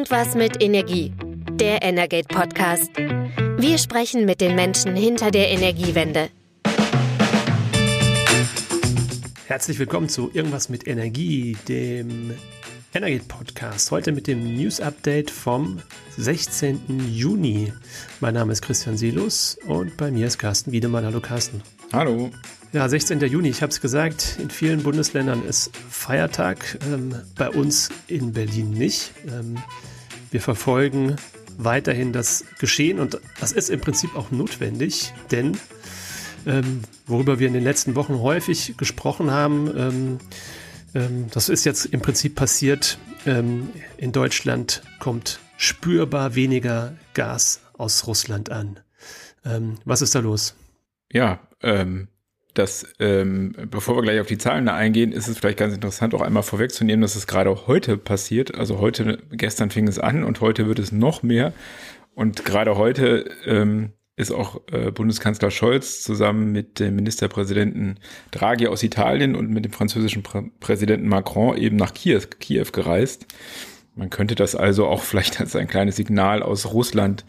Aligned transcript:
Irgendwas 0.00 0.34
mit 0.34 0.62
Energie. 0.62 1.12
Der 1.52 1.82
Energate 1.82 2.26
Podcast. 2.26 2.90
Wir 3.58 3.76
sprechen 3.76 4.24
mit 4.24 4.40
den 4.40 4.54
Menschen 4.54 4.96
hinter 4.96 5.30
der 5.30 5.50
Energiewende. 5.50 6.30
Herzlich 9.44 9.78
willkommen 9.78 10.08
zu 10.08 10.30
Irgendwas 10.32 10.70
mit 10.70 10.86
Energie, 10.86 11.54
dem 11.68 12.34
Energate 12.94 13.26
Podcast. 13.28 13.90
Heute 13.90 14.12
mit 14.12 14.26
dem 14.26 14.56
News 14.56 14.80
Update 14.80 15.30
vom 15.30 15.82
16. 16.16 16.80
Juni. 17.12 17.70
Mein 18.20 18.32
Name 18.32 18.52
ist 18.52 18.62
Christian 18.62 18.96
Silus 18.96 19.58
und 19.66 19.98
bei 19.98 20.10
mir 20.10 20.28
ist 20.28 20.38
Carsten 20.38 20.72
Wiedemann. 20.72 21.04
Hallo 21.04 21.20
Carsten. 21.20 21.60
Hallo. 21.92 22.30
Ja, 22.72 22.88
16. 22.88 23.18
Juni, 23.22 23.48
ich 23.48 23.62
habe 23.62 23.72
es 23.72 23.80
gesagt, 23.80 24.36
in 24.40 24.48
vielen 24.48 24.84
Bundesländern 24.84 25.44
ist 25.44 25.76
Feiertag, 25.76 26.78
ähm, 26.86 27.16
bei 27.36 27.50
uns 27.50 27.88
in 28.06 28.32
Berlin 28.32 28.70
nicht. 28.70 29.10
Ähm, 29.26 29.58
wir 30.30 30.40
verfolgen 30.40 31.16
weiterhin 31.58 32.12
das 32.12 32.44
Geschehen 32.60 33.00
und 33.00 33.20
das 33.40 33.50
ist 33.50 33.70
im 33.70 33.80
Prinzip 33.80 34.14
auch 34.14 34.30
notwendig, 34.30 35.12
denn 35.32 35.58
ähm, 36.46 36.82
worüber 37.08 37.40
wir 37.40 37.48
in 37.48 37.54
den 37.54 37.64
letzten 37.64 37.96
Wochen 37.96 38.20
häufig 38.20 38.74
gesprochen 38.76 39.32
haben, 39.32 39.76
ähm, 39.76 40.18
ähm, 40.94 41.26
das 41.32 41.48
ist 41.48 41.64
jetzt 41.64 41.86
im 41.86 42.00
Prinzip 42.00 42.36
passiert. 42.36 42.98
Ähm, 43.26 43.70
in 43.96 44.12
Deutschland 44.12 44.82
kommt 45.00 45.40
spürbar 45.56 46.36
weniger 46.36 46.94
Gas 47.14 47.62
aus 47.76 48.06
Russland 48.06 48.50
an. 48.50 48.78
was 49.84 50.02
ist 50.02 50.14
da 50.14 50.20
los? 50.20 50.54
Ja, 51.10 51.40
ähm, 51.62 52.08
dass, 52.54 52.86
ähm, 52.98 53.54
bevor 53.70 53.96
wir 53.96 54.02
gleich 54.02 54.20
auf 54.20 54.26
die 54.26 54.38
Zahlen 54.38 54.66
da 54.66 54.74
eingehen, 54.74 55.12
ist 55.12 55.28
es 55.28 55.38
vielleicht 55.38 55.58
ganz 55.58 55.74
interessant, 55.74 56.14
auch 56.14 56.20
einmal 56.20 56.42
vorwegzunehmen, 56.42 57.02
dass 57.02 57.16
es 57.16 57.26
gerade 57.26 57.66
heute 57.66 57.96
passiert. 57.96 58.54
Also 58.54 58.78
heute, 58.78 59.18
gestern 59.30 59.70
fing 59.70 59.88
es 59.88 59.98
an 59.98 60.24
und 60.24 60.40
heute 60.40 60.66
wird 60.66 60.78
es 60.78 60.92
noch 60.92 61.22
mehr. 61.22 61.52
Und 62.14 62.44
gerade 62.44 62.76
heute 62.76 63.30
ähm, 63.46 63.92
ist 64.16 64.32
auch 64.32 64.60
äh, 64.70 64.90
Bundeskanzler 64.90 65.50
Scholz 65.50 66.02
zusammen 66.02 66.52
mit 66.52 66.78
dem 66.78 66.96
Ministerpräsidenten 66.96 67.98
Draghi 68.30 68.66
aus 68.66 68.82
Italien 68.82 69.34
und 69.34 69.50
mit 69.50 69.64
dem 69.64 69.72
französischen 69.72 70.22
Prä 70.22 70.42
Präsidenten 70.60 71.08
Macron 71.08 71.56
eben 71.56 71.76
nach 71.76 71.94
Kiew, 71.94 72.22
Kiew 72.38 72.66
gereist. 72.72 73.26
Man 73.94 74.10
könnte 74.10 74.34
das 74.34 74.54
also 74.54 74.86
auch 74.86 75.02
vielleicht 75.04 75.40
als 75.40 75.56
ein 75.56 75.68
kleines 75.68 75.96
Signal 75.96 76.42
aus 76.42 76.72
Russland 76.72 77.24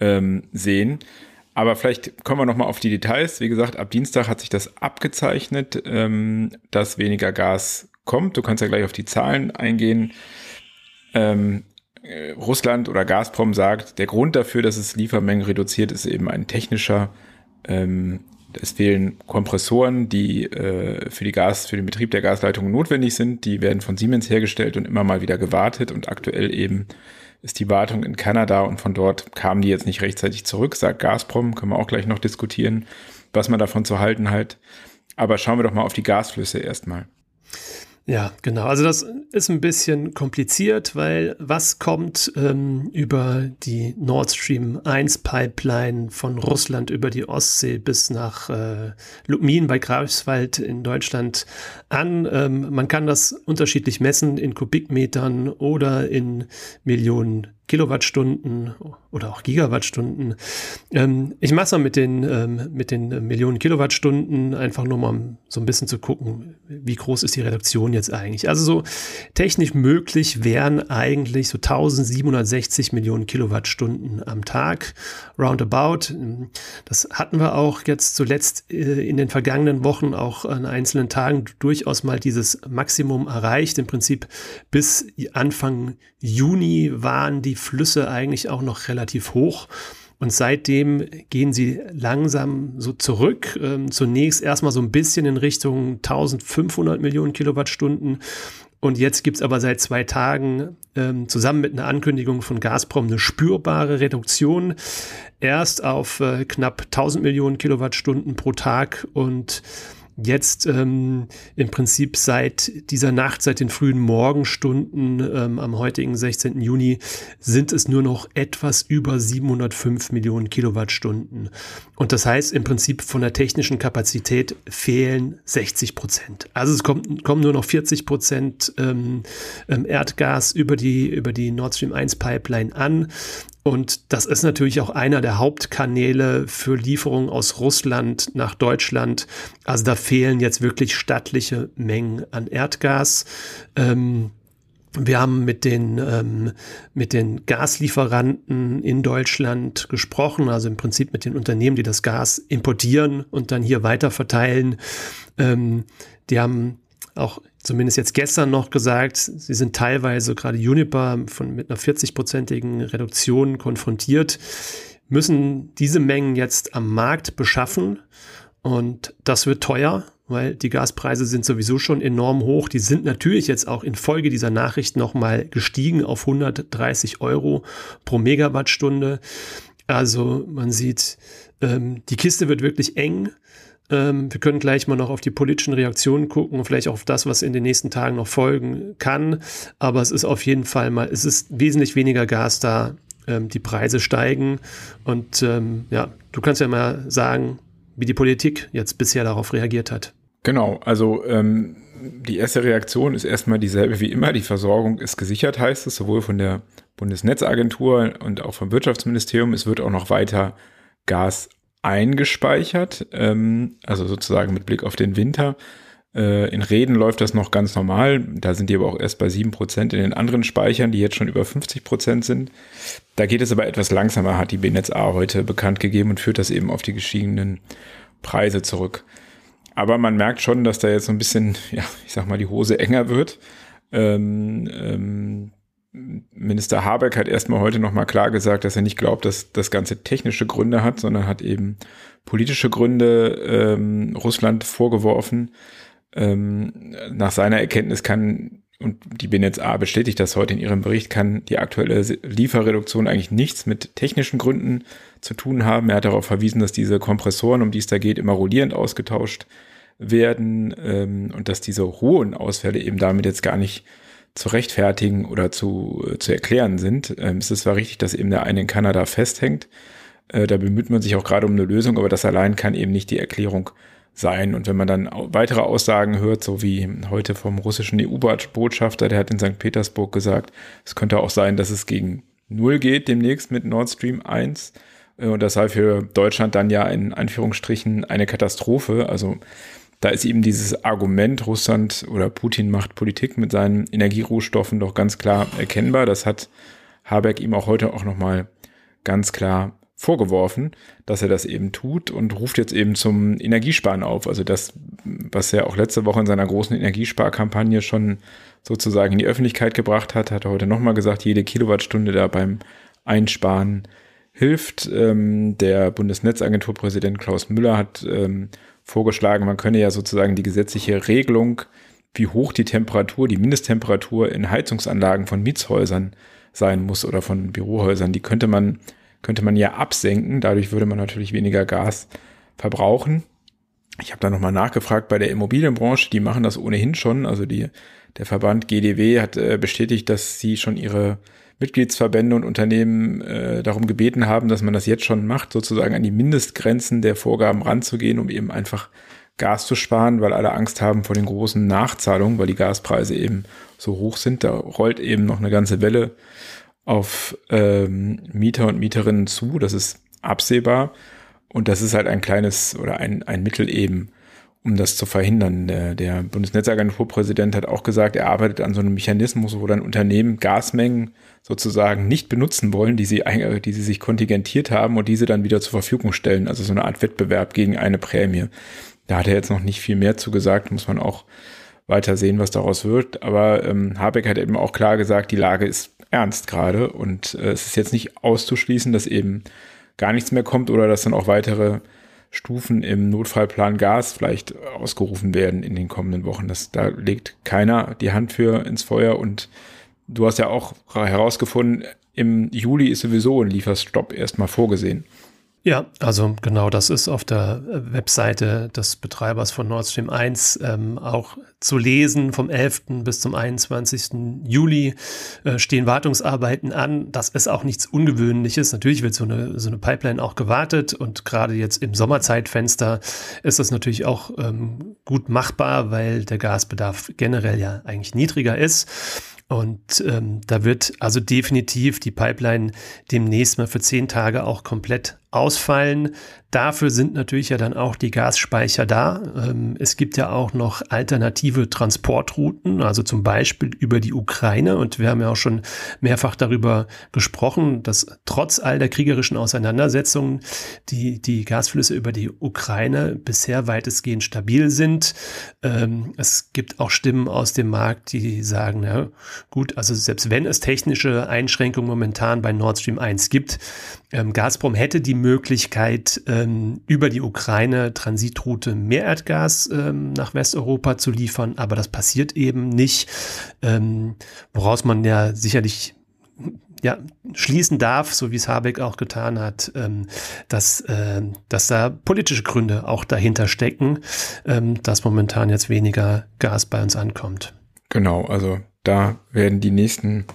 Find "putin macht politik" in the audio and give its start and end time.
292.28-293.38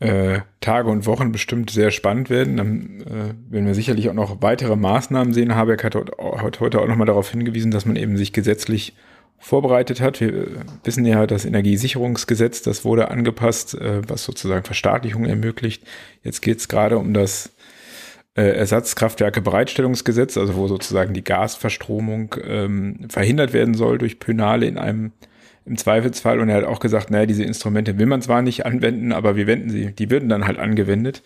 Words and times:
äh, 0.00 0.40
Tage 0.60 0.90
und 0.90 1.06
Wochen 1.06 1.32
bestimmt 1.32 1.70
sehr 1.70 1.90
spannend 1.90 2.30
werden. 2.30 2.56
Dann 2.56 3.00
äh, 3.02 3.52
werden 3.52 3.66
wir 3.66 3.74
sicherlich 3.74 4.08
auch 4.08 4.14
noch 4.14 4.42
weitere 4.42 4.76
Maßnahmen 4.76 5.32
sehen. 5.32 5.54
Habeck 5.54 5.84
hat, 5.84 5.94
heute 5.94 6.80
auch 6.80 6.88
nochmal 6.88 7.06
darauf 7.06 7.30
hingewiesen, 7.30 7.70
dass 7.70 7.86
man 7.86 7.96
eben 7.96 8.16
sich 8.16 8.32
gesetzlich 8.32 8.94
vorbereitet 9.38 10.00
hat. 10.00 10.20
Wir 10.20 10.32
äh, 10.32 10.46
wissen 10.84 11.04
ja, 11.04 11.26
das 11.26 11.44
Energiesicherungsgesetz, 11.44 12.62
das 12.62 12.84
wurde 12.84 13.10
angepasst, 13.10 13.74
äh, 13.74 14.02
was 14.08 14.24
sozusagen 14.24 14.64
Verstaatlichung 14.64 15.26
ermöglicht. 15.26 15.84
Jetzt 16.22 16.40
geht 16.40 16.58
es 16.58 16.68
gerade 16.68 16.98
um 16.98 17.14
das 17.14 17.50
äh, 18.36 18.42
Ersatzkraftwerke-Bereitstellungsgesetz, 18.42 20.36
also 20.36 20.56
wo 20.56 20.66
sozusagen 20.66 21.14
die 21.14 21.24
Gasverstromung 21.24 22.34
ähm, 22.44 23.06
verhindert 23.08 23.52
werden 23.52 23.74
soll 23.74 23.98
durch 23.98 24.18
Pönale 24.18 24.66
in 24.66 24.78
einem 24.78 25.12
im 25.66 25.76
Zweifelsfall. 25.76 26.40
Und 26.40 26.48
er 26.48 26.56
hat 26.56 26.64
auch 26.64 26.80
gesagt, 26.80 27.10
naja, 27.10 27.26
diese 27.26 27.44
Instrumente 27.44 27.98
will 27.98 28.06
man 28.06 28.22
zwar 28.22 28.42
nicht 28.42 28.66
anwenden, 28.66 29.12
aber 29.12 29.36
wir 29.36 29.46
wenden 29.46 29.70
sie, 29.70 29.92
die 29.92 30.10
würden 30.10 30.28
dann 30.28 30.46
halt 30.46 30.58
angewendet. 30.58 31.22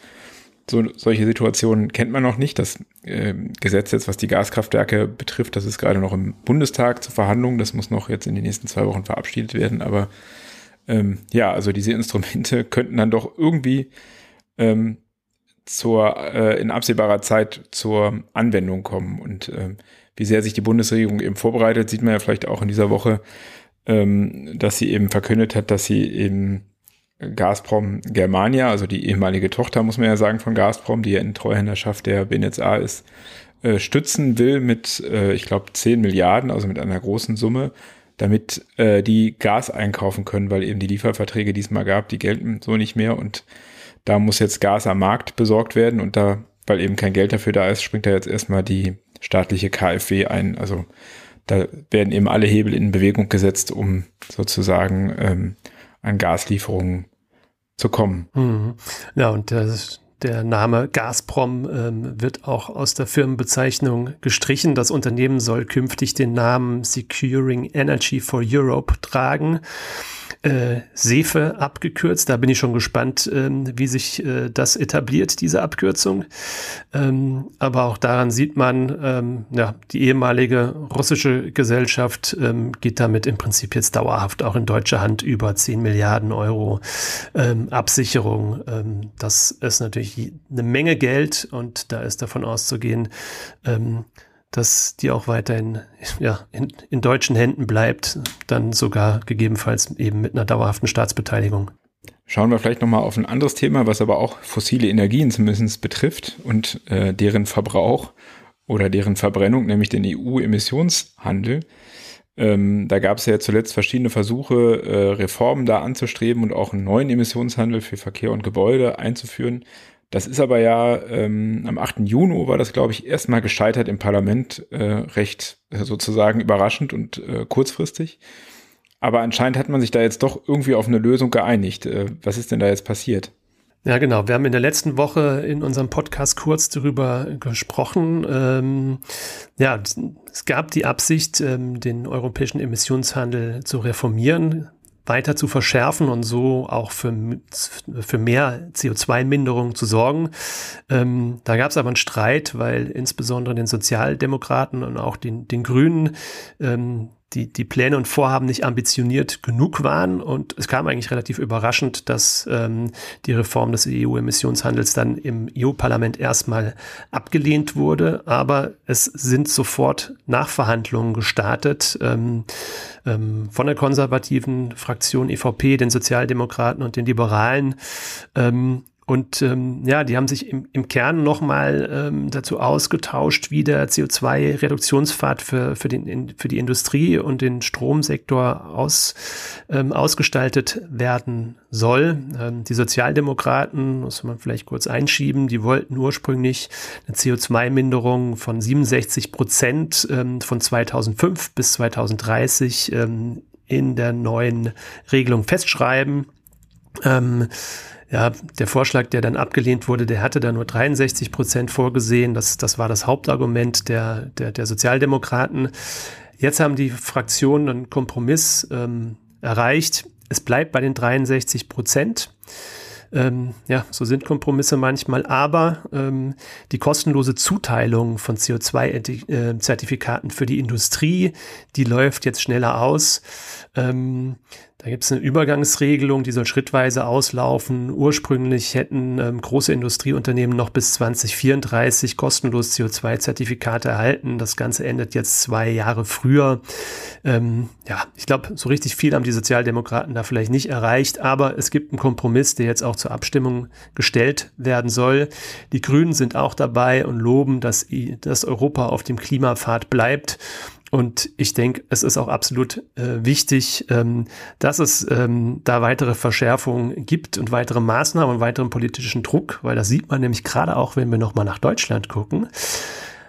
So, 0.71 0.85
solche 0.97 1.25
Situationen 1.25 1.93
kennt 1.93 2.11
man 2.11 2.23
noch 2.23 2.37
nicht. 2.37 2.59
Das 2.59 2.79
äh, 3.03 3.35
Gesetz 3.61 3.91
jetzt, 3.91 4.07
was 4.07 4.19
die 4.19 4.27
Gaskraftwerke 4.27 5.09
betrifft, 5.09 5.57
das 5.57 5.65
ist 5.65 5.79
gerade 5.79 5.99
noch 5.99 6.13
im 6.13 6.35
Bundestag 6.45 7.03
zur 7.03 7.13
Verhandlung. 7.13 7.59
Das 7.59 7.73
muss 7.73 7.91
noch 7.91 8.11
jetzt 8.11 8.27
in 8.27 8.35
den 8.35 8.45
nächsten 8.45 8.67
zwei 8.67 8.85
Wochen 8.85 9.05
verabschiedet 9.05 9.55
werden. 9.55 9.81
Aber 9.81 10.09
ähm, 10.87 11.21
ja, 11.33 11.53
also 11.53 11.73
diese 11.73 11.93
Instrumente 11.93 12.65
könnten 12.65 12.99
dann 12.99 13.11
doch 13.11 13.39
irgendwie 13.39 13.91
ähm, 14.59 14.99
zur, 15.65 16.17
äh, 16.17 16.61
in 16.61 16.71
absehbarer 16.71 17.23
Zeit 17.23 17.63
zur 17.71 18.25
Anwendung 18.35 18.83
kommen. 18.83 19.21
Und 19.21 19.51
ähm, 19.57 19.79
wie 20.17 20.25
sehr 20.25 20.43
sich 20.43 20.53
die 20.53 20.61
Bundesregierung 20.61 21.21
eben 21.21 21.37
vorbereitet, 21.37 21.89
sieht 21.89 22.03
man 22.03 22.13
ja 22.13 22.19
vielleicht 22.19 22.49
auch 22.49 22.61
in 22.61 22.69
dieser 22.69 22.91
Woche, 22.91 23.21
ähm, 23.89 24.57
dass 24.59 24.79
sie 24.79 24.93
eben 24.93 25.09
verkündet 25.09 25.57
hat, 25.57 25.71
dass 25.71 25.87
sie 25.87 26.09
eben 26.09 26.63
Gazprom 27.35 28.01
Germania, 28.03 28.71
also 28.71 28.87
die 28.87 29.07
ehemalige 29.07 29.51
Tochter, 29.51 29.83
muss 29.83 29.99
man 29.99 30.07
ja 30.07 30.17
sagen, 30.17 30.39
von 30.39 30.55
Gazprom, 30.55 31.03
die 31.03 31.13
ja 31.13 31.21
in 31.21 31.35
Treuhänderschaft 31.35 32.07
der 32.07 32.27
BNetzA 32.27 32.77
ist, 32.77 33.05
äh, 33.63 33.81
stützen 33.81 34.39
will 34.39 34.61
mit, 34.61 35.01
äh, 35.01 35.33
ich 35.33 35.45
glaube, 35.45 35.73
10 35.73 36.01
Milliarden, 36.01 36.53
also 36.53 36.69
mit 36.69 36.79
einer 36.79 37.01
großen 37.01 37.37
Summe, 37.37 37.73
damit 38.19 38.65
äh, 38.77 39.03
die 39.03 39.37
Gas 39.37 39.71
einkaufen 39.71 40.25
können, 40.25 40.51
weil 40.51 40.63
eben 40.63 40.79
die 40.79 40.87
Lieferverträge, 40.87 41.53
die 41.53 41.61
es 41.61 41.71
mal 41.71 41.85
gab, 41.85 42.09
die 42.09 42.19
gelten 42.19 42.61
so 42.63 42.77
nicht 42.77 42.95
mehr 42.95 43.19
und 43.19 43.45
da 44.05 44.19
muss 44.19 44.39
jetzt 44.39 44.61
Gas 44.61 44.87
am 44.87 45.01
Markt 45.01 45.35
besorgt 45.35 45.75
werden 45.75 46.01
und 46.01 46.15
da, 46.17 46.45
weil 46.67 46.81
eben 46.81 46.97
kein 46.97 47.13
Geld 47.13 47.33
dafür 47.33 47.53
da 47.53 47.69
ist, 47.69 47.83
springt 47.83 48.07
da 48.07 48.11
jetzt 48.11 48.29
erstmal 48.29 48.63
die 48.63 48.97
staatliche 49.21 49.71
KfW 49.71 50.27
ein. 50.27 50.57
Also 50.57 50.85
da 51.49 51.67
werden 51.91 52.13
eben 52.13 52.29
alle 52.29 52.47
Hebel 52.47 52.75
in 52.75 52.93
Bewegung 52.93 53.29
gesetzt, 53.29 53.73
um 53.73 54.05
sozusagen 54.31 55.15
ähm, 55.19 55.57
an 56.03 56.19
Gaslieferungen 56.19 57.07
zu 57.77 57.89
kommen. 57.89 58.29
Mhm. 58.35 58.75
Ja, 59.15 59.31
und 59.31 59.51
das 59.51 60.01
der 60.23 60.43
Name 60.45 60.89
Gazprom 60.89 61.69
ähm, 61.71 62.21
wird 62.21 62.47
auch 62.47 62.71
aus 62.71 62.95
der 62.95 63.07
Firmenbezeichnung 63.07 64.15
gestrichen. 64.21 64.75
Das 64.75 64.91
Unternehmen 64.91 65.41
soll 65.41 65.65
künftig 65.65 66.15
den 66.15 66.33
Namen 66.33 66.85
Securing 66.85 67.71
Energy 67.73 68.21
for 68.21 68.43
Europe 68.45 68.95
tragen 69.01 69.61
äh, 70.43 70.83
Sefe 70.95 71.59
abgekürzt. 71.59 72.29
Da 72.29 72.37
bin 72.37 72.49
ich 72.49 72.59
schon 72.59 72.73
gespannt, 72.73 73.31
ähm, 73.33 73.73
wie 73.77 73.87
sich 73.87 74.25
äh, 74.25 74.51
das 74.51 74.77
etabliert, 74.77 75.41
diese 75.41 75.63
Abkürzung. 75.63 76.25
Ähm, 76.95 77.51
aber 77.59 77.85
auch 77.85 77.99
daran 77.99 78.31
sieht 78.31 78.57
man, 78.57 78.97
ähm, 79.03 79.45
ja, 79.51 79.75
die 79.91 80.03
ehemalige 80.03 80.75
russische 80.95 81.51
Gesellschaft 81.51 82.37
ähm, 82.41 82.73
geht 82.81 83.01
damit 83.01 83.27
im 83.27 83.37
Prinzip 83.37 83.75
jetzt 83.75 83.97
dauerhaft 83.97 84.43
auch 84.43 84.55
in 84.55 84.65
deutsche 84.65 85.01
Hand 85.01 85.23
über 85.23 85.55
10 85.55 85.83
Milliarden 85.83 86.33
Euro 86.33 86.81
ähm, 87.35 87.69
Absicherung. 87.71 89.09
Das 89.19 89.51
ist 89.51 89.81
natürlich 89.81 90.08
eine 90.17 90.63
Menge 90.63 90.97
Geld 90.97 91.49
und 91.51 91.93
da 91.93 92.01
ist 92.01 92.23
davon 92.23 92.45
auszugehen, 92.45 93.09
dass 94.51 94.97
die 94.97 95.11
auch 95.11 95.29
weiterhin 95.29 95.81
ja, 96.21 96.47
in, 96.53 96.69
in 96.91 97.01
deutschen 97.01 97.37
Händen 97.37 97.67
bleibt, 97.67 98.19
dann 98.47 98.73
sogar 98.73 99.21
gegebenenfalls 99.21 99.95
eben 99.97 100.21
mit 100.21 100.35
einer 100.35 100.45
dauerhaften 100.45 100.87
Staatsbeteiligung. 100.87 101.71
Schauen 102.25 102.51
wir 102.51 102.59
vielleicht 102.59 102.81
nochmal 102.81 103.03
auf 103.03 103.17
ein 103.17 103.27
anderes 103.27 103.55
Thema, 103.55 103.87
was 103.87 104.01
aber 104.01 104.19
auch 104.19 104.39
fossile 104.41 104.89
Energien 104.89 105.31
zumindest 105.31 105.81
betrifft 105.81 106.37
und 106.45 106.81
äh, 106.87 107.13
deren 107.15 107.47
Verbrauch 107.47 108.13
oder 108.67 108.91
deren 108.91 109.17
Verbrennung, 109.17 109.67
nämlich 109.67 109.89
den 109.89 110.05
EU-Emissionshandel. 110.05 111.61
Ähm, 112.37 112.87
da 112.87 112.99
gab 112.99 113.19
es 113.19 113.27
ja 113.27 113.41
zuletzt 113.41 113.73
verschiedene 113.73 114.11
Versuche, 114.11 114.83
äh, 114.83 115.13
Reformen 115.15 115.67
da 115.67 115.81
anzustreben 115.81 116.43
und 116.43 116.53
auch 116.53 116.73
einen 116.73 116.85
neuen 116.85 117.11
Emissionshandel 117.11 117.81
für 117.81 117.97
Verkehr 117.97 118.31
und 118.31 118.43
Gebäude 118.43 118.99
einzuführen. 118.99 119.65
Das 120.11 120.27
ist 120.27 120.41
aber 120.41 120.59
ja 120.59 121.03
ähm, 121.03 121.65
am 121.67 121.77
8. 121.77 122.01
Juni 122.05 122.49
war 122.49 122.57
das, 122.57 122.73
glaube 122.73 122.93
ich, 122.93 123.07
erstmal 123.07 123.43
gescheitert 123.43 123.89
im 123.89 123.99
Parlament, 123.99 124.67
äh, 124.71 124.83
recht 124.83 125.59
äh, 125.71 125.85
sozusagen 125.85 126.41
überraschend 126.41 126.95
und 126.95 127.19
äh, 127.19 127.45
kurzfristig. 127.47 128.19
Aber 129.01 129.21
anscheinend 129.21 129.59
hat 129.59 129.69
man 129.69 129.81
sich 129.81 129.91
da 129.91 130.01
jetzt 130.01 130.23
doch 130.23 130.49
irgendwie 130.49 130.75
auf 130.75 130.89
eine 130.89 130.99
Lösung 130.99 131.31
geeinigt. 131.31 131.85
Äh, 131.85 132.07
was 132.23 132.39
ist 132.39 132.51
denn 132.51 132.59
da 132.59 132.69
jetzt 132.69 132.85
passiert? 132.85 133.33
Ja, 133.85 133.99
genau. 133.99 134.27
Wir 134.27 134.35
haben 134.35 134.45
in 134.45 134.53
der 134.53 134.61
letzten 134.61 134.97
Woche 134.97 135.45
in 135.47 135.63
unserem 135.63 135.89
Podcast 135.89 136.37
kurz 136.37 136.69
darüber 136.69 137.27
gesprochen. 137.39 138.27
Ähm, 138.29 138.99
ja, 139.59 139.81
es 140.31 140.45
gab 140.47 140.71
die 140.73 140.85
Absicht, 140.85 141.41
ähm, 141.41 141.81
den 141.81 142.07
europäischen 142.07 142.61
Emissionshandel 142.61 143.63
zu 143.63 143.79
reformieren 143.79 144.71
weiter 145.09 145.37
zu 145.37 145.49
verschärfen 145.49 146.09
und 146.09 146.23
so 146.23 146.69
auch 146.69 146.91
für, 146.91 147.13
für 148.01 148.19
mehr 148.19 148.71
CO2-Minderung 148.73 149.75
zu 149.75 149.87
sorgen. 149.87 150.31
Ähm, 150.89 151.41
da 151.45 151.57
gab 151.57 151.71
es 151.71 151.77
aber 151.77 151.89
einen 151.89 151.97
Streit, 151.97 152.59
weil 152.59 152.87
insbesondere 152.87 153.55
den 153.55 153.67
Sozialdemokraten 153.67 154.83
und 154.83 154.99
auch 154.99 155.17
den, 155.17 155.49
den 155.49 155.63
Grünen 155.63 156.17
ähm, 156.61 157.11
die, 157.35 157.53
die 157.53 157.65
Pläne 157.65 157.97
und 157.97 158.09
Vorhaben 158.09 158.47
nicht 158.47 158.65
ambitioniert 158.65 159.43
genug 159.43 159.83
waren. 159.83 160.23
Und 160.23 160.55
es 160.59 160.67
kam 160.67 160.87
eigentlich 160.87 161.11
relativ 161.11 161.39
überraschend, 161.39 162.09
dass 162.09 162.49
ähm, 162.51 162.91
die 163.27 163.33
Reform 163.33 163.73
des 163.73 163.87
EU-Emissionshandels 163.87 164.95
dann 164.95 165.19
im 165.19 165.49
EU-Parlament 165.57 166.19
erstmal 166.19 166.75
abgelehnt 167.11 167.77
wurde. 167.77 168.23
Aber 168.27 168.73
es 168.87 169.05
sind 169.05 169.49
sofort 169.49 170.15
Nachverhandlungen 170.27 171.13
gestartet 171.13 171.99
ähm, 172.01 172.45
ähm, 173.05 173.51
von 173.51 173.67
der 173.67 173.77
konservativen 173.77 174.73
Fraktion 174.75 175.29
EVP, 175.29 175.77
den 175.77 175.91
Sozialdemokraten 175.91 176.83
und 176.83 176.97
den 176.97 177.05
Liberalen. 177.05 177.75
Ähm, 178.35 178.85
und 179.09 179.41
ähm, 179.41 179.85
ja, 179.87 180.05
die 180.05 180.19
haben 180.19 180.29
sich 180.29 180.51
im, 180.51 180.69
im 180.75 180.87
Kern 180.87 181.23
nochmal 181.23 181.89
ähm, 181.91 182.31
dazu 182.31 182.61
ausgetauscht, 182.61 183.51
wie 183.51 183.65
der 183.65 183.89
CO2-Reduktionspfad 183.89 185.41
für, 185.41 185.77
für, 185.77 185.89
den, 185.89 186.07
in, 186.07 186.35
für 186.37 186.49
die 186.49 186.59
Industrie 186.59 187.17
und 187.17 187.41
den 187.41 187.63
Stromsektor 187.63 188.67
aus, 188.67 189.15
ähm, 189.71 189.95
ausgestaltet 189.95 190.83
werden 190.91 191.55
soll. 191.71 192.19
Ähm, 192.39 192.65
die 192.65 192.75
Sozialdemokraten, 192.75 194.01
muss 194.01 194.25
man 194.25 194.39
vielleicht 194.39 194.67
kurz 194.67 194.87
einschieben, 194.87 195.49
die 195.49 195.63
wollten 195.63 195.97
ursprünglich 195.97 196.69
eine 197.07 197.17
CO2-Minderung 197.17 198.37
von 198.37 198.61
67 198.61 199.33
Prozent 199.33 200.07
ähm, 200.11 200.43
von 200.43 200.61
2005 200.61 201.55
bis 201.55 201.73
2030 201.73 202.93
ähm, 202.93 203.41
in 203.65 203.97
der 203.97 204.13
neuen 204.13 204.75
Regelung 205.11 205.45
festschreiben. 205.45 206.27
Ähm, 207.05 207.49
ja, 208.11 208.31
der 208.59 208.67
Vorschlag, 208.67 209.09
der 209.09 209.21
dann 209.21 209.37
abgelehnt 209.37 209.87
wurde, 209.87 210.07
der 210.07 210.23
hatte 210.23 210.41
da 210.41 210.51
nur 210.51 210.65
63 210.65 211.31
Prozent 211.31 211.71
vorgesehen. 211.71 212.33
Das, 212.35 212.57
das 212.57 212.79
war 212.79 212.89
das 212.89 213.07
Hauptargument 213.07 213.89
der, 213.89 214.27
der, 214.39 214.53
der 214.53 214.67
Sozialdemokraten. 214.67 215.71
Jetzt 216.39 216.61
haben 216.61 216.77
die 216.77 216.91
Fraktionen 216.91 217.69
einen 217.69 217.91
Kompromiss 217.91 218.67
ähm, 218.71 219.17
erreicht. 219.43 220.07
Es 220.31 220.41
bleibt 220.41 220.73
bei 220.73 220.81
den 220.81 220.95
63 220.95 221.69
Prozent. 221.69 222.35
Ähm, 223.11 223.55
ja, 223.67 223.87
so 223.91 224.05
sind 224.05 224.25
Kompromisse 224.25 224.77
manchmal, 224.77 225.25
aber 225.25 225.83
ähm, 225.93 226.35
die 226.73 226.79
kostenlose 226.79 227.35
Zuteilung 227.35 228.19
von 228.19 228.37
CO2-Zertifikaten 228.37 230.31
für 230.31 230.45
die 230.45 230.59
Industrie, 230.59 231.33
die 231.77 231.85
läuft 231.85 232.27
jetzt 232.27 232.43
schneller 232.43 232.81
aus. 232.81 233.23
Ähm, 233.75 234.37
da 234.81 234.91
gibt 234.91 235.03
es 235.03 235.11
eine 235.11 235.21
Übergangsregelung, 235.21 236.23
die 236.23 236.31
soll 236.31 236.47
schrittweise 236.47 237.05
auslaufen. 237.05 237.91
Ursprünglich 237.91 238.77
hätten 238.77 239.19
ähm, 239.19 239.41
große 239.41 239.73
Industrieunternehmen 239.73 240.57
noch 240.57 240.71
bis 240.71 240.93
2034 240.93 242.17
kostenlos 242.17 242.79
CO2-Zertifikate 242.79 243.89
erhalten. 243.89 244.39
Das 244.39 244.57
Ganze 244.57 244.87
endet 244.87 245.17
jetzt 245.17 245.43
zwei 245.43 245.69
Jahre 245.69 246.05
früher. 246.05 246.61
Ähm, 247.25 247.71
ja, 247.89 248.05
ich 248.15 248.27
glaube, 248.27 248.53
so 248.55 248.69
richtig 248.69 248.95
viel 248.95 249.17
haben 249.17 249.25
die 249.25 249.33
Sozialdemokraten 249.33 250.15
da 250.15 250.23
vielleicht 250.23 250.53
nicht 250.53 250.69
erreicht, 250.69 251.19
aber 251.19 251.59
es 251.59 251.73
gibt 251.73 251.91
einen 251.91 251.99
Kompromiss, 251.99 252.55
der 252.55 252.67
jetzt 252.67 252.85
auch 252.85 252.95
zur 252.95 253.11
Abstimmung 253.11 253.67
gestellt 253.97 254.53
werden 254.59 254.91
soll. 254.91 255.29
Die 255.73 255.81
Grünen 255.81 256.13
sind 256.13 256.37
auch 256.37 256.55
dabei 256.55 257.05
und 257.05 257.19
loben, 257.19 257.59
dass, 257.59 257.85
dass 258.21 258.45
Europa 258.45 258.87
auf 258.87 259.03
dem 259.03 259.17
Klimapfad 259.17 259.91
bleibt. 259.91 260.39
Und 260.91 261.31
ich 261.37 261.55
denke, 261.55 261.85
es 261.91 262.03
ist 262.03 262.17
auch 262.17 262.29
absolut 262.29 262.83
äh, 262.97 263.25
wichtig, 263.25 263.87
ähm, 263.91 264.27
dass 264.59 264.79
es 264.79 265.07
ähm, 265.11 265.61
da 265.65 265.83
weitere 265.83 266.15
Verschärfungen 266.15 267.05
gibt 267.07 267.39
und 267.39 267.53
weitere 267.53 267.81
Maßnahmen 267.81 268.37
und 268.37 268.41
weiteren 268.41 268.71
politischen 268.71 269.23
Druck, 269.23 269.61
weil 269.63 269.77
das 269.77 269.89
sieht 269.89 270.09
man 270.09 270.21
nämlich 270.21 270.45
gerade 270.45 270.77
auch, 270.77 270.97
wenn 270.97 271.11
wir 271.11 271.19
nochmal 271.19 271.45
nach 271.45 271.59
Deutschland 271.59 272.09
gucken 272.09 272.49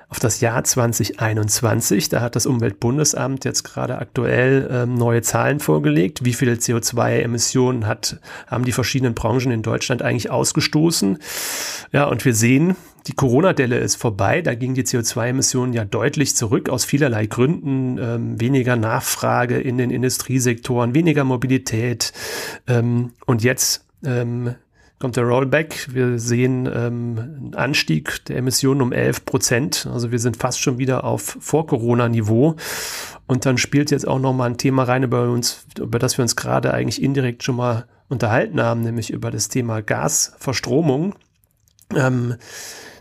auf 0.09 0.19
das 0.19 0.41
Jahr 0.41 0.63
2021. 0.63 2.09
Da 2.09 2.21
hat 2.21 2.35
das 2.35 2.45
Umweltbundesamt 2.45 3.45
jetzt 3.45 3.63
gerade 3.63 3.99
aktuell 3.99 4.67
ähm, 4.71 4.95
neue 4.95 5.21
Zahlen 5.21 5.59
vorgelegt. 5.59 6.25
Wie 6.25 6.33
viele 6.33 6.53
CO2-Emissionen 6.53 7.85
hat, 7.85 8.19
haben 8.47 8.65
die 8.65 8.71
verschiedenen 8.71 9.13
Branchen 9.13 9.51
in 9.51 9.61
Deutschland 9.61 10.01
eigentlich 10.01 10.31
ausgestoßen? 10.31 11.19
Ja, 11.91 12.05
und 12.05 12.25
wir 12.25 12.33
sehen, 12.33 12.75
die 13.07 13.13
Corona-Delle 13.13 13.77
ist 13.77 13.95
vorbei. 13.95 14.41
Da 14.41 14.55
ging 14.55 14.73
die 14.73 14.83
CO2-Emissionen 14.83 15.73
ja 15.73 15.85
deutlich 15.85 16.35
zurück 16.35 16.69
aus 16.69 16.85
vielerlei 16.85 17.25
Gründen. 17.25 17.97
Ähm, 17.97 18.39
weniger 18.39 18.75
Nachfrage 18.75 19.59
in 19.59 19.77
den 19.77 19.91
Industriesektoren, 19.91 20.93
weniger 20.93 21.23
Mobilität. 21.23 22.13
Ähm, 22.67 23.11
und 23.25 23.43
jetzt 23.43 23.85
ähm, 24.03 24.55
kommt 24.99 25.15
der 25.15 25.23
Rollback. 25.23 25.87
Wir 25.91 26.19
sehen 26.19 26.65
ähm, 26.67 27.17
einen 27.17 27.55
Anstieg 27.55 28.25
der 28.25 28.37
Emissionen 28.37 28.81
um 28.81 28.91
11 28.91 29.25
Prozent. 29.25 29.87
Also 29.91 30.11
wir 30.11 30.19
sind 30.19 30.37
fast 30.37 30.59
schon 30.59 30.77
wieder 30.77 31.03
auf 31.03 31.37
Vor-Corona-Niveau. 31.39 32.55
Und 33.25 33.45
dann 33.45 33.57
spielt 33.57 33.91
jetzt 33.91 34.07
auch 34.07 34.19
noch 34.19 34.33
mal 34.33 34.49
ein 34.49 34.57
Thema 34.57 34.83
rein, 34.83 35.03
über 35.03 35.29
uns, 35.29 35.65
über 35.79 35.99
das 35.99 36.17
wir 36.17 36.23
uns 36.23 36.35
gerade 36.35 36.73
eigentlich 36.73 37.01
indirekt 37.01 37.43
schon 37.43 37.55
mal 37.55 37.85
unterhalten 38.09 38.61
haben, 38.61 38.81
nämlich 38.81 39.11
über 39.11 39.31
das 39.31 39.49
Thema 39.49 39.81
Gasverstromung. 39.81 41.15
Ähm, 41.95 42.35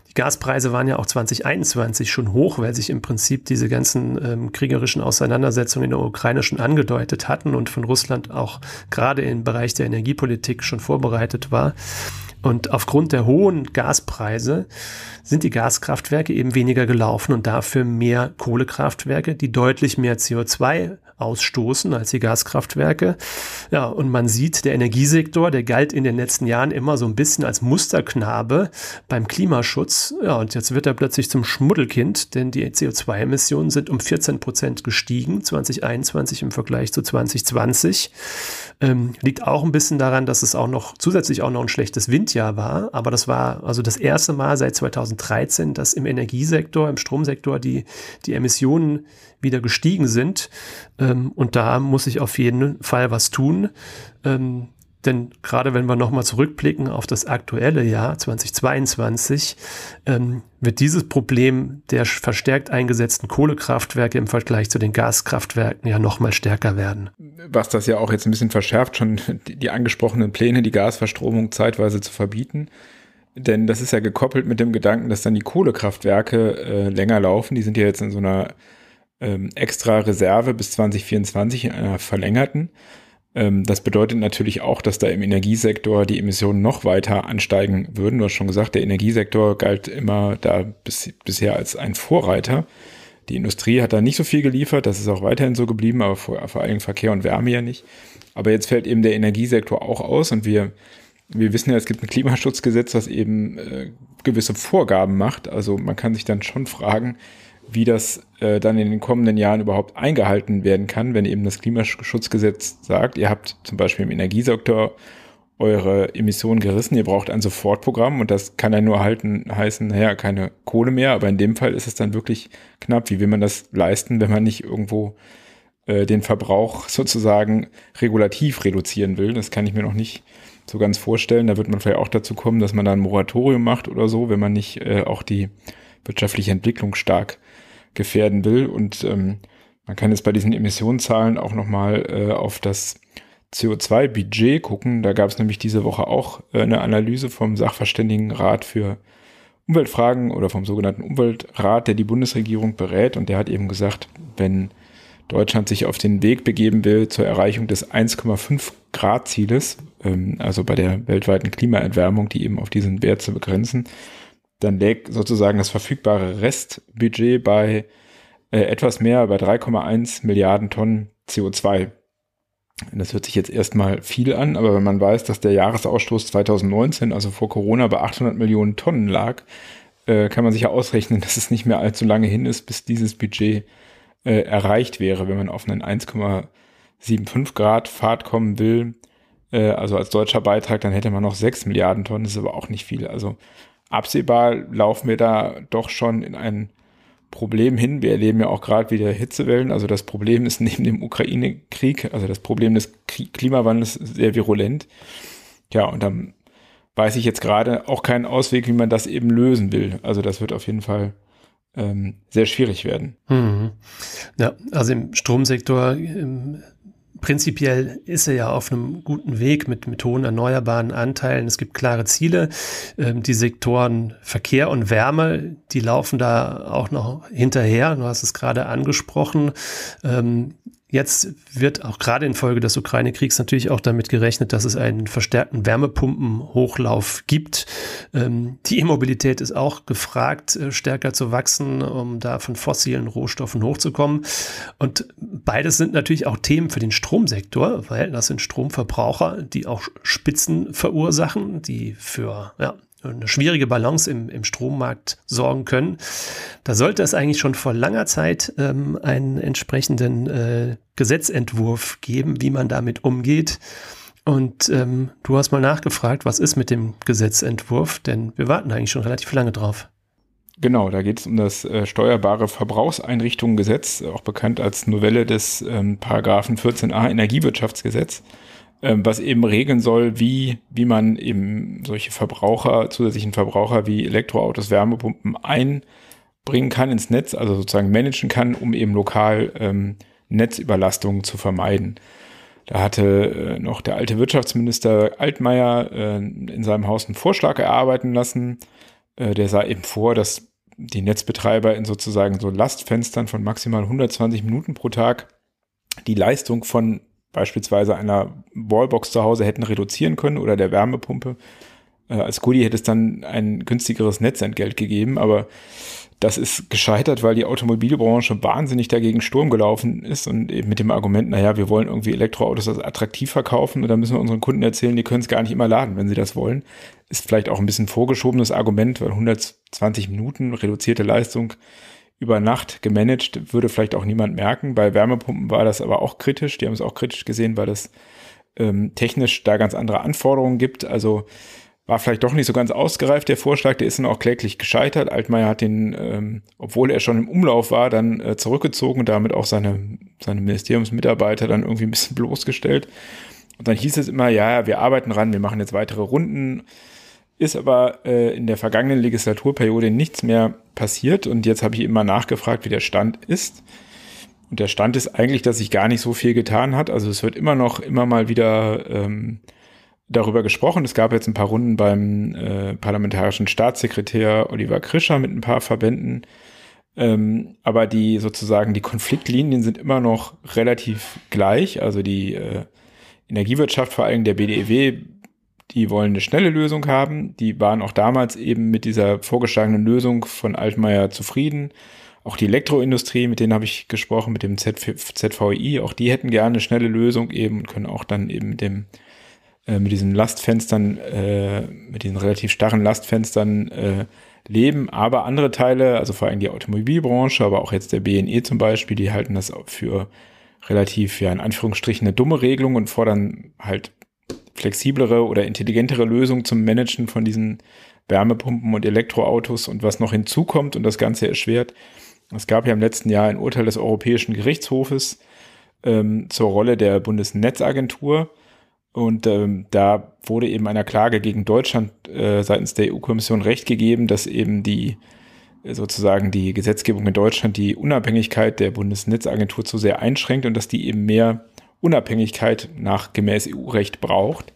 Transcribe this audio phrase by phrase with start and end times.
[0.09, 4.51] die Gaspreise waren ja auch 2021 schon hoch, weil sich im Prinzip diese ganzen ähm,
[4.51, 9.75] kriegerischen Auseinandersetzungen in der Ukraine schon angedeutet hatten und von Russland auch gerade im Bereich
[9.75, 11.75] der Energiepolitik schon vorbereitet war.
[12.41, 14.65] Und aufgrund der hohen Gaspreise
[15.23, 21.93] sind die Gaskraftwerke eben weniger gelaufen und dafür mehr Kohlekraftwerke, die deutlich mehr CO2 ausstoßen
[21.93, 23.17] als die Gaskraftwerke.
[23.71, 27.15] Ja, und man sieht, der Energiesektor, der galt in den letzten Jahren immer so ein
[27.15, 28.71] bisschen als Musterknabe
[29.07, 30.13] beim Klimaschutz.
[30.23, 34.83] Ja, und jetzt wird er plötzlich zum Schmuddelkind, denn die CO2-Emissionen sind um 14 Prozent
[34.83, 38.11] gestiegen, 2021 im Vergleich zu 2020.
[38.81, 42.09] Ähm, liegt auch ein bisschen daran, dass es auch noch zusätzlich auch noch ein schlechtes
[42.09, 42.89] Windjahr war.
[42.93, 47.83] Aber das war also das erste Mal seit 2013, dass im Energiesektor, im Stromsektor die,
[48.25, 49.05] die Emissionen
[49.41, 50.49] wieder gestiegen sind.
[51.09, 53.69] Ähm, und da muss ich auf jeden Fall was tun.
[54.23, 54.69] Ähm,
[55.05, 59.55] denn gerade wenn wir nochmal zurückblicken auf das aktuelle Jahr 2022,
[60.05, 66.33] ähm, wird dieses Problem der verstärkt eingesetzten Kohlekraftwerke im Vergleich zu den Gaskraftwerken ja nochmal
[66.33, 67.11] stärker werden.
[67.49, 72.01] Was das ja auch jetzt ein bisschen verschärft, schon die, angesprochenen Pläne, die Gasverstromung zeitweise
[72.01, 72.67] zu verbieten.
[73.35, 77.55] Denn das ist ja gekoppelt mit dem Gedanken, dass dann die Kohlekraftwerke äh, länger laufen.
[77.55, 78.49] Die sind ja jetzt in so einer
[79.21, 82.69] ähm, extra Reserve bis 2024 in einer verlängerten.
[83.35, 88.19] Ähm, das bedeutet natürlich auch, dass da im Energiesektor die Emissionen noch weiter ansteigen würden.
[88.19, 92.65] Du hast schon gesagt, der Energiesektor galt immer da bis, bisher als ein Vorreiter.
[93.29, 96.15] Die Industrie hat da nicht so viel geliefert, das ist auch weiterhin so geblieben, aber
[96.15, 97.85] vor, vor allem Verkehr und Wärme ja nicht.
[98.33, 100.71] Aber jetzt fällt eben der Energiesektor auch aus und wir,
[101.27, 103.91] wir wissen ja, es gibt ein Klimaschutzgesetz, was eben äh,
[104.23, 105.47] gewisse Vorgaben macht.
[105.47, 107.17] Also man kann sich dann schon fragen,
[107.71, 111.59] wie das äh, dann in den kommenden Jahren überhaupt eingehalten werden kann, wenn eben das
[111.59, 114.95] Klimaschutzgesetz sagt, ihr habt zum Beispiel im Energiesektor
[115.59, 120.15] eure Emissionen gerissen, ihr braucht ein Sofortprogramm und das kann ja nur halten, heißen, naja,
[120.15, 123.09] keine Kohle mehr, aber in dem Fall ist es dann wirklich knapp.
[123.09, 125.15] Wie will man das leisten, wenn man nicht irgendwo
[125.85, 127.67] äh, den Verbrauch sozusagen
[128.01, 129.33] regulativ reduzieren will?
[129.33, 130.23] Das kann ich mir noch nicht
[130.65, 131.47] so ganz vorstellen.
[131.47, 134.29] Da wird man vielleicht auch dazu kommen, dass man da ein Moratorium macht oder so,
[134.29, 135.49] wenn man nicht äh, auch die
[136.05, 137.37] wirtschaftliche Entwicklung stark
[137.93, 138.65] gefährden will.
[138.67, 139.39] Und ähm,
[139.85, 142.99] man kann jetzt bei diesen Emissionszahlen auch nochmal äh, auf das
[143.53, 145.03] CO2-Budget gucken.
[145.03, 148.97] Da gab es nämlich diese Woche auch äh, eine Analyse vom Sachverständigenrat für
[149.67, 153.17] Umweltfragen oder vom sogenannten Umweltrat, der die Bundesregierung berät.
[153.17, 154.71] Und der hat eben gesagt, wenn
[155.27, 160.63] Deutschland sich auf den Weg begeben will zur Erreichung des 1,5 Grad Zieles, ähm, also
[160.63, 163.85] bei der weltweiten Klimaerwärmung, die eben auf diesen Wert zu begrenzen,
[164.59, 167.85] dann lägt sozusagen das verfügbare Restbudget bei
[168.51, 171.91] äh, etwas mehr, bei 3,1 Milliarden Tonnen CO2.
[172.93, 177.11] Das hört sich jetzt erstmal viel an, aber wenn man weiß, dass der Jahresausstoß 2019,
[177.11, 179.43] also vor Corona, bei 800 Millionen Tonnen lag,
[180.05, 182.85] äh, kann man sich ja ausrechnen, dass es nicht mehr allzu lange hin ist, bis
[182.85, 183.65] dieses Budget
[184.25, 188.95] äh, erreicht wäre, wenn man auf einen 1,75 Grad Fahrt kommen will.
[189.51, 192.55] Äh, also als deutscher Beitrag, dann hätte man noch 6 Milliarden Tonnen, das ist aber
[192.55, 193.07] auch nicht viel.
[193.07, 193.37] Also
[193.89, 196.69] absehbar laufen wir da doch schon in ein
[197.31, 198.01] Problem hin.
[198.01, 199.71] Wir erleben ja auch gerade wieder Hitzewellen.
[199.71, 204.87] Also das Problem ist neben dem Ukraine-Krieg, also das Problem des Klimawandels sehr virulent.
[205.71, 206.33] Ja, und dann
[206.95, 209.99] weiß ich jetzt gerade auch keinen Ausweg, wie man das eben lösen will.
[210.01, 211.13] Also das wird auf jeden Fall
[211.75, 213.15] ähm, sehr schwierig werden.
[213.27, 213.71] Mhm.
[214.37, 216.63] Ja, also im Stromsektor im
[217.21, 221.47] Prinzipiell ist er ja auf einem guten Weg mit, mit hohen erneuerbaren Anteilen.
[221.47, 222.49] Es gibt klare Ziele.
[222.97, 227.95] Ähm, die Sektoren Verkehr und Wärme, die laufen da auch noch hinterher.
[227.95, 229.51] Du hast es gerade angesprochen.
[230.03, 230.55] Ähm,
[230.91, 235.67] Jetzt wird auch gerade infolge des Ukraine-Kriegs natürlich auch damit gerechnet, dass es einen verstärkten
[235.67, 237.67] Wärmepumpenhochlauf gibt.
[238.11, 243.61] Ähm, die E-Mobilität ist auch gefragt, äh, stärker zu wachsen, um da von fossilen Rohstoffen
[243.61, 244.25] hochzukommen.
[244.79, 249.83] Und beides sind natürlich auch Themen für den Stromsektor, weil das sind Stromverbraucher, die auch
[250.01, 255.97] Spitzen verursachen, die für ja, eine schwierige Balance im, im Strommarkt sorgen können.
[256.63, 262.49] Da sollte es eigentlich schon vor langer Zeit ähm, einen entsprechenden äh, Gesetzentwurf geben, wie
[262.49, 263.59] man damit umgeht.
[264.25, 268.91] Und ähm, du hast mal nachgefragt, was ist mit dem Gesetzentwurf, denn wir warten eigentlich
[268.91, 269.89] schon relativ lange drauf.
[270.61, 275.97] Genau, da geht es um das äh, steuerbare Verbrauchseinrichtungengesetz, auch bekannt als Novelle des ähm,
[275.97, 278.23] Paragraphen 14a Energiewirtschaftsgesetz,
[278.81, 285.35] was eben regeln soll, wie, wie man eben solche Verbraucher, zusätzlichen Verbraucher wie Elektroautos, Wärmepumpen
[285.35, 289.97] einbringen kann ins Netz, also sozusagen managen kann, um eben lokal ähm,
[290.29, 291.95] Netzüberlastungen zu vermeiden.
[292.69, 298.13] Da hatte äh, noch der alte Wirtschaftsminister Altmaier äh, in seinem Haus einen Vorschlag erarbeiten
[298.13, 298.59] lassen.
[299.15, 304.43] Äh, der sah eben vor, dass die Netzbetreiber in sozusagen so Lastfenstern von maximal 120
[304.43, 305.27] Minuten pro Tag
[306.05, 307.01] die Leistung von
[307.33, 311.35] beispielsweise einer Wallbox zu Hause hätten reduzieren können oder der Wärmepumpe.
[312.09, 315.47] Äh, als Goodie hätte es dann ein günstigeres Netzentgelt gegeben, aber
[316.19, 320.91] das ist gescheitert, weil die Automobilbranche wahnsinnig dagegen Sturm gelaufen ist und eben mit dem
[320.91, 324.61] Argument, naja, wir wollen irgendwie Elektroautos als attraktiv verkaufen und dann müssen wir unseren Kunden
[324.61, 326.63] erzählen, die können es gar nicht immer laden, wenn sie das wollen.
[327.07, 331.53] Ist vielleicht auch ein bisschen vorgeschobenes Argument, weil 120 Minuten reduzierte Leistung
[332.19, 334.75] über Nacht gemanagt würde vielleicht auch niemand merken.
[334.75, 336.57] Bei Wärmepumpen war das aber auch kritisch.
[336.57, 337.91] Die haben es auch kritisch gesehen, weil es
[338.57, 340.83] ähm, technisch da ganz andere Anforderungen gibt.
[340.83, 341.25] Also
[341.89, 345.11] war vielleicht doch nicht so ganz ausgereift, der Vorschlag, der ist dann auch kläglich gescheitert.
[345.11, 349.33] Altmaier hat den, ähm, obwohl er schon im Umlauf war, dann äh, zurückgezogen und damit
[349.33, 352.87] auch seine, seine Ministeriumsmitarbeiter dann irgendwie ein bisschen bloßgestellt.
[353.57, 356.63] Und dann hieß es immer, ja, wir arbeiten ran, wir machen jetzt weitere Runden.
[357.39, 362.03] Ist aber äh, in der vergangenen Legislaturperiode nichts mehr passiert und jetzt habe ich immer
[362.03, 363.63] nachgefragt, wie der Stand ist.
[364.51, 366.89] Und der Stand ist eigentlich, dass sich gar nicht so viel getan hat.
[366.89, 369.39] Also es wird immer noch, immer mal wieder ähm,
[370.09, 370.83] darüber gesprochen.
[370.83, 375.61] Es gab jetzt ein paar Runden beim äh, parlamentarischen Staatssekretär Oliver Krischer mit ein paar
[375.61, 376.25] Verbänden.
[376.97, 381.81] Ähm, aber die sozusagen die Konfliktlinien sind immer noch relativ gleich.
[381.81, 382.65] Also die äh,
[383.29, 384.97] Energiewirtschaft, vor allem der BDEW,
[385.71, 387.35] die wollen eine schnelle Lösung haben.
[387.37, 391.71] Die waren auch damals eben mit dieser vorgeschlagenen Lösung von Altmaier zufrieden.
[392.23, 396.53] Auch die Elektroindustrie, mit denen habe ich gesprochen, mit dem ZVI, auch die hätten gerne
[396.53, 398.85] eine schnelle Lösung eben und können auch dann eben mit dem
[399.69, 404.05] äh, mit diesen Lastfenstern, äh, mit diesen relativ starren Lastfenstern äh,
[404.47, 404.89] leben.
[404.89, 408.97] Aber andere Teile, also vor allem die Automobilbranche, aber auch jetzt der BNE zum Beispiel,
[408.97, 410.09] die halten das für
[410.67, 413.91] relativ, ja, in Anführungsstrichen eine dumme Regelung und fordern halt
[414.53, 417.59] flexiblere oder intelligentere Lösungen zum Managen von diesen
[418.07, 421.73] Wärmepumpen und Elektroautos und was noch hinzukommt und das Ganze erschwert.
[422.35, 425.19] Es gab ja im letzten Jahr ein Urteil des Europäischen Gerichtshofes
[425.83, 428.29] ähm, zur Rolle der Bundesnetzagentur,
[428.91, 434.07] und ähm, da wurde eben einer Klage gegen Deutschland äh, seitens der EU-Kommission recht gegeben,
[434.07, 434.97] dass eben die
[435.63, 440.67] äh, sozusagen die Gesetzgebung in Deutschland die Unabhängigkeit der Bundesnetzagentur zu sehr einschränkt und dass
[440.67, 441.45] die eben mehr
[441.81, 444.53] Unabhängigkeit nach gemäß EU-Recht braucht,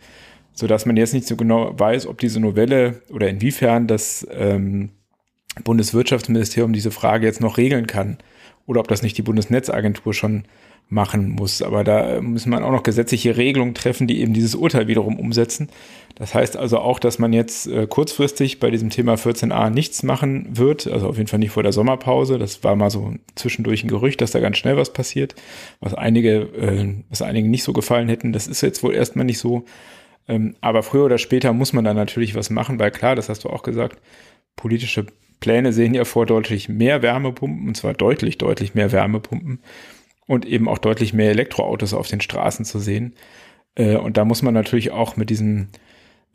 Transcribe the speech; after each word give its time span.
so 0.54 0.68
dass 0.68 0.86
man 0.86 0.98
jetzt 0.98 1.14
nicht 1.14 1.28
so 1.28 1.36
genau 1.36 1.78
weiß, 1.78 2.08
ob 2.08 2.20
diese 2.20 2.40
Novelle 2.40 3.02
oder 3.10 3.30
inwiefern 3.30 3.88
das 3.88 4.28
ähm, 4.32 4.92
Bundeswirtschaftsministerium 5.64 6.74
diese 6.74 6.92
Frage 6.92 7.26
jetzt 7.26 7.42
noch 7.42 7.58
regeln 7.58 7.88
kann 7.88 8.18
oder 8.66 8.80
ob 8.80 8.88
das 8.88 9.02
nicht 9.02 9.18
die 9.18 9.22
Bundesnetzagentur 9.22 10.14
schon 10.14 10.44
machen 10.90 11.30
muss. 11.30 11.62
Aber 11.62 11.84
da 11.84 12.22
muss 12.22 12.46
man 12.46 12.64
auch 12.64 12.72
noch 12.72 12.84
gesetzliche 12.84 13.36
Regelungen 13.38 13.74
treffen, 13.74 14.08
die 14.08 14.22
eben 14.22 14.34
dieses 14.34 14.56
Urteil 14.56 14.88
wiederum 14.88 15.20
umsetzen. 15.20 15.70
Das 16.16 16.36
heißt 16.36 16.56
also 16.56 16.78
auch, 16.78 17.00
dass 17.00 17.18
man 17.18 17.34
jetzt 17.34 17.68
äh, 17.68 17.88
kurzfristig 17.88 18.60
bei 18.60 18.70
diesem 18.70 18.92
Thema 18.92 19.16
14a 19.16 19.72
nichts 19.72 20.04
machen 20.04 20.48
wird, 20.52 20.86
also 20.88 21.08
auf 21.08 21.18
jeden 21.18 21.28
Fall 21.28 21.40
nicht 21.40 21.52
vor 21.52 21.64
der 21.64 21.74
Sommerpause. 21.74 22.38
Das 22.38 22.64
war 22.64 22.76
mal 22.76 22.92
so 22.92 23.14
zwischendurch 23.36 23.84
ein 23.84 23.88
Gerücht, 23.88 24.22
dass 24.22 24.32
da 24.32 24.40
ganz 24.40 24.58
schnell 24.58 24.78
was 24.78 24.94
passiert, 24.94 25.36
was 25.80 25.94
einige, 25.94 26.42
äh, 26.42 26.94
was 27.10 27.24
einigen 27.24 27.50
nicht 27.50 27.64
so 27.64 27.74
gefallen 27.74 28.10
hätten. 28.10 28.32
Das 28.32 28.48
ist 28.48 28.62
jetzt 28.62 28.84
wohl 28.84 28.94
erstmal 28.94 29.26
nicht 29.26 29.40
so. 29.40 29.66
Ähm, 30.28 30.56
aber 30.62 30.84
früher 30.84 31.06
oder 31.06 31.18
später 31.18 31.52
muss 31.52 31.74
man 31.74 31.84
dann 31.84 31.96
natürlich 31.96 32.36
was 32.36 32.50
machen, 32.50 32.80
weil 32.80 32.92
klar, 32.92 33.16
das 33.16 33.30
hast 33.30 33.44
du 33.44 33.50
auch 33.50 33.64
gesagt, 33.64 34.00
politische 34.56 35.08
Pläne 35.40 35.74
sehen 35.74 35.94
ja 35.94 36.06
vor 36.06 36.26
deutlich 36.26 36.70
mehr 36.70 37.02
Wärmepumpen, 37.02 37.68
und 37.68 37.76
zwar 37.76 37.94
deutlich, 37.94 38.38
deutlich 38.38 38.76
mehr 38.76 38.92
Wärmepumpen 38.92 39.60
und 40.28 40.46
eben 40.46 40.68
auch 40.70 40.78
deutlich 40.78 41.14
mehr 41.14 41.32
Elektroautos 41.32 41.94
auf 41.94 42.08
den 42.08 42.22
Straßen 42.22 42.66
zu 42.66 42.80
sehen. 42.80 43.16
Äh, 43.76 43.98
und 43.98 44.18
da 44.18 44.26
muss 44.26 44.42
man 44.42 44.54
natürlich 44.54 44.92
auch 44.92 45.18
mit 45.18 45.30
diesem 45.30 45.70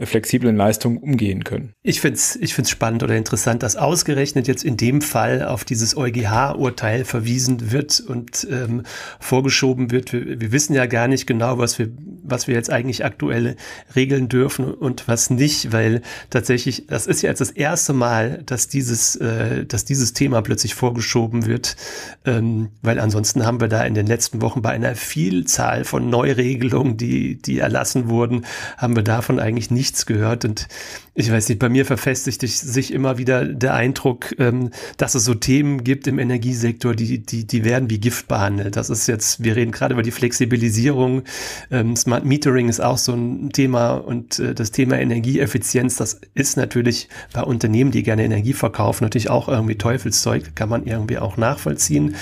flexiblen 0.07 0.57
Leistungen 0.57 0.99
umgehen 0.99 1.43
können. 1.43 1.73
Ich 1.83 2.01
finde 2.01 2.17
es 2.17 2.37
ich 2.37 2.55
find's 2.55 2.71
spannend 2.71 3.03
oder 3.03 3.17
interessant, 3.17 3.65
dass 3.65 3.75
ausgerechnet 3.75 4.47
jetzt 4.47 4.65
in 4.65 4.77
dem 4.77 5.03
Fall 5.03 5.43
auf 5.43 5.65
dieses 5.65 5.97
EuGH-Urteil 5.97 7.05
verwiesen 7.05 7.73
wird 7.73 8.01
und 8.01 8.47
ähm, 8.49 8.83
vorgeschoben 9.19 9.91
wird. 9.91 10.13
Wir, 10.13 10.41
wir, 10.41 10.53
wissen 10.53 10.75
ja 10.75 10.87
gar 10.87 11.09
nicht 11.09 11.27
genau, 11.27 11.59
was 11.59 11.79
wir, 11.81 11.89
was 12.23 12.47
wir 12.47 12.55
jetzt 12.55 12.71
eigentlich 12.71 13.05
aktuell 13.05 13.57
regeln 13.97 14.29
dürfen 14.29 14.73
und 14.73 15.09
was 15.09 15.31
nicht, 15.31 15.73
weil 15.73 16.03
tatsächlich, 16.31 16.87
das 16.87 17.07
ist 17.09 17.23
ja 17.23 17.31
jetzt 17.31 17.41
das 17.41 17.51
erste 17.51 17.93
Mal, 17.93 18.43
dass 18.47 18.69
dieses, 18.69 19.17
äh, 19.17 19.67
dass 19.67 19.85
dieses 19.85 20.13
Thema 20.13 20.43
plötzlich 20.43 20.75
vorgeschoben 20.75 21.47
wird, 21.47 21.77
ähm, 22.25 22.69
weil 22.83 23.01
ansonsten 23.01 23.45
haben 23.45 23.61
wir 23.61 23.69
da 23.69 23.83
in 23.85 23.95
den 23.95 24.07
letzten 24.07 24.43
Wochen 24.43 24.63
bei 24.63 24.71
einer 24.71 24.95
Vielzahl 24.95 25.83
von 25.85 26.09
Neuregelungen, 26.09 26.97
die, 26.97 27.43
die 27.43 27.59
erlassen 27.59 28.09
wurden, 28.09 28.45
haben 28.77 28.95
wir 28.95 29.03
davon 29.03 29.41
eigentlich 29.41 29.73
nicht 29.73 29.88
nichts 29.89 30.07
gehört. 30.07 30.45
Und 30.45 30.69
ich 31.15 31.33
weiß 31.33 31.49
nicht, 31.49 31.59
bei 31.59 31.69
mir 31.69 31.85
verfestigt 31.85 32.43
sich 32.43 32.93
immer 32.93 33.19
wieder 33.19 33.45
der 33.45 33.75
Eindruck, 33.75 34.39
ähm, 34.39 34.71
dass 34.99 35.15
es 35.15 35.25
so 35.25 35.35
Themen 35.35 35.83
gibt 35.83 36.07
im 36.07 36.19
Energiesektor, 36.19 36.95
die, 36.95 37.19
die, 37.25 37.47
die 37.47 37.65
werden 37.65 37.91
wie 37.91 37.99
Gift 37.99 38.29
behandelt. 38.29 38.77
Das 38.77 38.91
ist 38.91 39.09
jetzt, 39.09 39.43
wir 39.43 39.57
reden 39.57 39.73
gerade 39.73 39.95
über 39.95 40.03
die 40.03 40.11
Flexibilisierung. 40.11 41.23
Ähm, 41.71 41.97
Smart 41.97 42.25
Metering 42.25 42.69
ist 42.69 42.81
auch 42.81 42.99
so 42.99 43.15
ein 43.15 43.51
Thema 43.51 43.95
und 43.95 44.39
äh, 44.39 44.55
das 44.55 44.71
Thema 44.71 44.99
Energieeffizienz, 44.99 45.97
das 45.97 46.21
ist 46.35 46.57
natürlich 46.57 47.09
bei 47.33 47.43
Unternehmen, 47.43 47.91
die 47.91 48.03
gerne 48.03 48.25
Energie 48.25 48.53
verkaufen, 48.53 49.05
natürlich 49.05 49.31
auch 49.31 49.49
irgendwie 49.49 49.77
Teufelszeug, 49.77 50.55
kann 50.55 50.69
man 50.69 50.85
irgendwie 50.87 51.19
auch 51.19 51.37
nachvollziehen. 51.37 52.15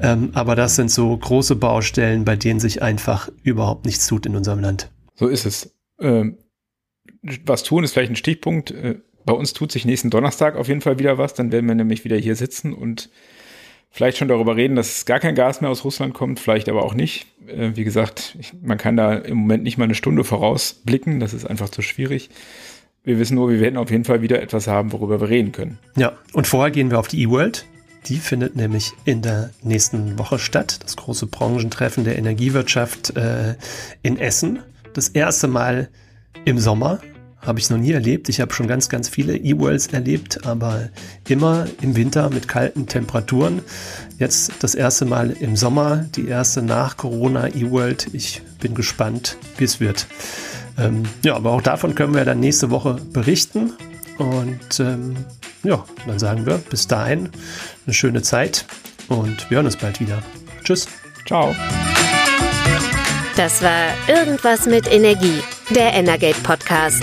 Ähm, 0.00 0.30
aber 0.34 0.54
das 0.54 0.76
sind 0.76 0.90
so 0.90 1.16
große 1.16 1.56
Baustellen, 1.56 2.24
bei 2.24 2.36
denen 2.36 2.60
sich 2.60 2.82
einfach 2.82 3.30
überhaupt 3.42 3.86
nichts 3.86 4.06
tut 4.06 4.26
in 4.26 4.36
unserem 4.36 4.60
Land. 4.60 4.90
So 5.16 5.28
ist 5.28 5.46
es. 5.46 5.70
Was 7.46 7.62
tun, 7.62 7.84
ist 7.84 7.92
vielleicht 7.92 8.12
ein 8.12 8.16
Stichpunkt. 8.16 8.70
Äh, 8.70 8.96
bei 9.24 9.32
uns 9.32 9.52
tut 9.52 9.72
sich 9.72 9.84
nächsten 9.84 10.10
Donnerstag 10.10 10.56
auf 10.56 10.68
jeden 10.68 10.80
Fall 10.80 10.98
wieder 10.98 11.18
was. 11.18 11.34
Dann 11.34 11.52
werden 11.52 11.66
wir 11.66 11.74
nämlich 11.74 12.04
wieder 12.04 12.16
hier 12.16 12.36
sitzen 12.36 12.72
und 12.72 13.08
vielleicht 13.90 14.18
schon 14.18 14.28
darüber 14.28 14.56
reden, 14.56 14.76
dass 14.76 15.06
gar 15.06 15.20
kein 15.20 15.34
Gas 15.34 15.60
mehr 15.60 15.70
aus 15.70 15.84
Russland 15.84 16.14
kommt, 16.14 16.40
vielleicht 16.40 16.68
aber 16.68 16.84
auch 16.84 16.94
nicht. 16.94 17.26
Äh, 17.46 17.70
wie 17.74 17.84
gesagt, 17.84 18.36
man 18.62 18.76
kann 18.76 18.96
da 18.96 19.14
im 19.14 19.38
Moment 19.38 19.62
nicht 19.62 19.78
mal 19.78 19.84
eine 19.84 19.94
Stunde 19.94 20.24
vorausblicken, 20.24 21.20
das 21.20 21.32
ist 21.32 21.44
einfach 21.46 21.68
zu 21.68 21.80
schwierig. 21.80 22.28
Wir 23.04 23.18
wissen 23.18 23.34
nur, 23.36 23.50
wir 23.50 23.60
werden 23.60 23.76
auf 23.76 23.90
jeden 23.90 24.04
Fall 24.04 24.22
wieder 24.22 24.42
etwas 24.42 24.66
haben, 24.66 24.92
worüber 24.92 25.20
wir 25.20 25.28
reden 25.28 25.52
können. 25.52 25.78
Ja, 25.96 26.14
und 26.32 26.46
vorher 26.46 26.70
gehen 26.70 26.90
wir 26.90 26.98
auf 26.98 27.08
die 27.08 27.22
E-World. 27.22 27.66
Die 28.06 28.16
findet 28.16 28.56
nämlich 28.56 28.92
in 29.04 29.22
der 29.22 29.50
nächsten 29.62 30.18
Woche 30.18 30.38
statt. 30.38 30.80
Das 30.82 30.96
große 30.96 31.26
Branchentreffen 31.26 32.04
der 32.04 32.18
Energiewirtschaft 32.18 33.16
äh, 33.16 33.54
in 34.02 34.18
Essen. 34.18 34.60
Das 34.92 35.08
erste 35.08 35.48
Mal 35.48 35.88
im 36.44 36.58
Sommer. 36.58 37.00
Habe 37.44 37.58
ich 37.58 37.68
noch 37.70 37.78
nie 37.78 37.92
erlebt. 37.92 38.28
Ich 38.28 38.40
habe 38.40 38.52
schon 38.54 38.66
ganz, 38.66 38.88
ganz 38.88 39.08
viele 39.08 39.36
E-Worlds 39.36 39.88
erlebt, 39.88 40.46
aber 40.46 40.88
immer 41.28 41.66
im 41.82 41.94
Winter 41.96 42.30
mit 42.30 42.48
kalten 42.48 42.86
Temperaturen. 42.86 43.62
Jetzt 44.18 44.52
das 44.60 44.74
erste 44.74 45.04
Mal 45.04 45.30
im 45.30 45.56
Sommer, 45.56 46.06
die 46.14 46.26
erste 46.26 46.62
nach 46.62 46.96
Corona 46.96 47.48
E-World. 47.48 48.08
Ich 48.12 48.40
bin 48.60 48.74
gespannt, 48.74 49.36
wie 49.58 49.64
es 49.64 49.80
wird. 49.80 50.06
Ähm, 50.78 51.02
ja, 51.22 51.36
aber 51.36 51.52
auch 51.52 51.62
davon 51.62 51.94
können 51.94 52.14
wir 52.14 52.24
dann 52.24 52.40
nächste 52.40 52.70
Woche 52.70 52.96
berichten. 53.12 53.72
Und 54.18 54.80
ähm, 54.80 55.16
ja, 55.62 55.84
dann 56.06 56.18
sagen 56.18 56.46
wir 56.46 56.58
bis 56.58 56.86
dahin 56.86 57.30
eine 57.86 57.94
schöne 57.94 58.22
Zeit 58.22 58.64
und 59.08 59.50
wir 59.50 59.56
hören 59.56 59.66
uns 59.66 59.76
bald 59.76 60.00
wieder. 60.00 60.22
Tschüss. 60.62 60.88
Ciao. 61.26 61.54
Das 63.36 63.62
war 63.62 63.88
Irgendwas 64.06 64.66
mit 64.66 64.90
Energie, 64.90 65.40
der 65.70 65.94
Energate 65.94 66.40
Podcast. 66.42 67.02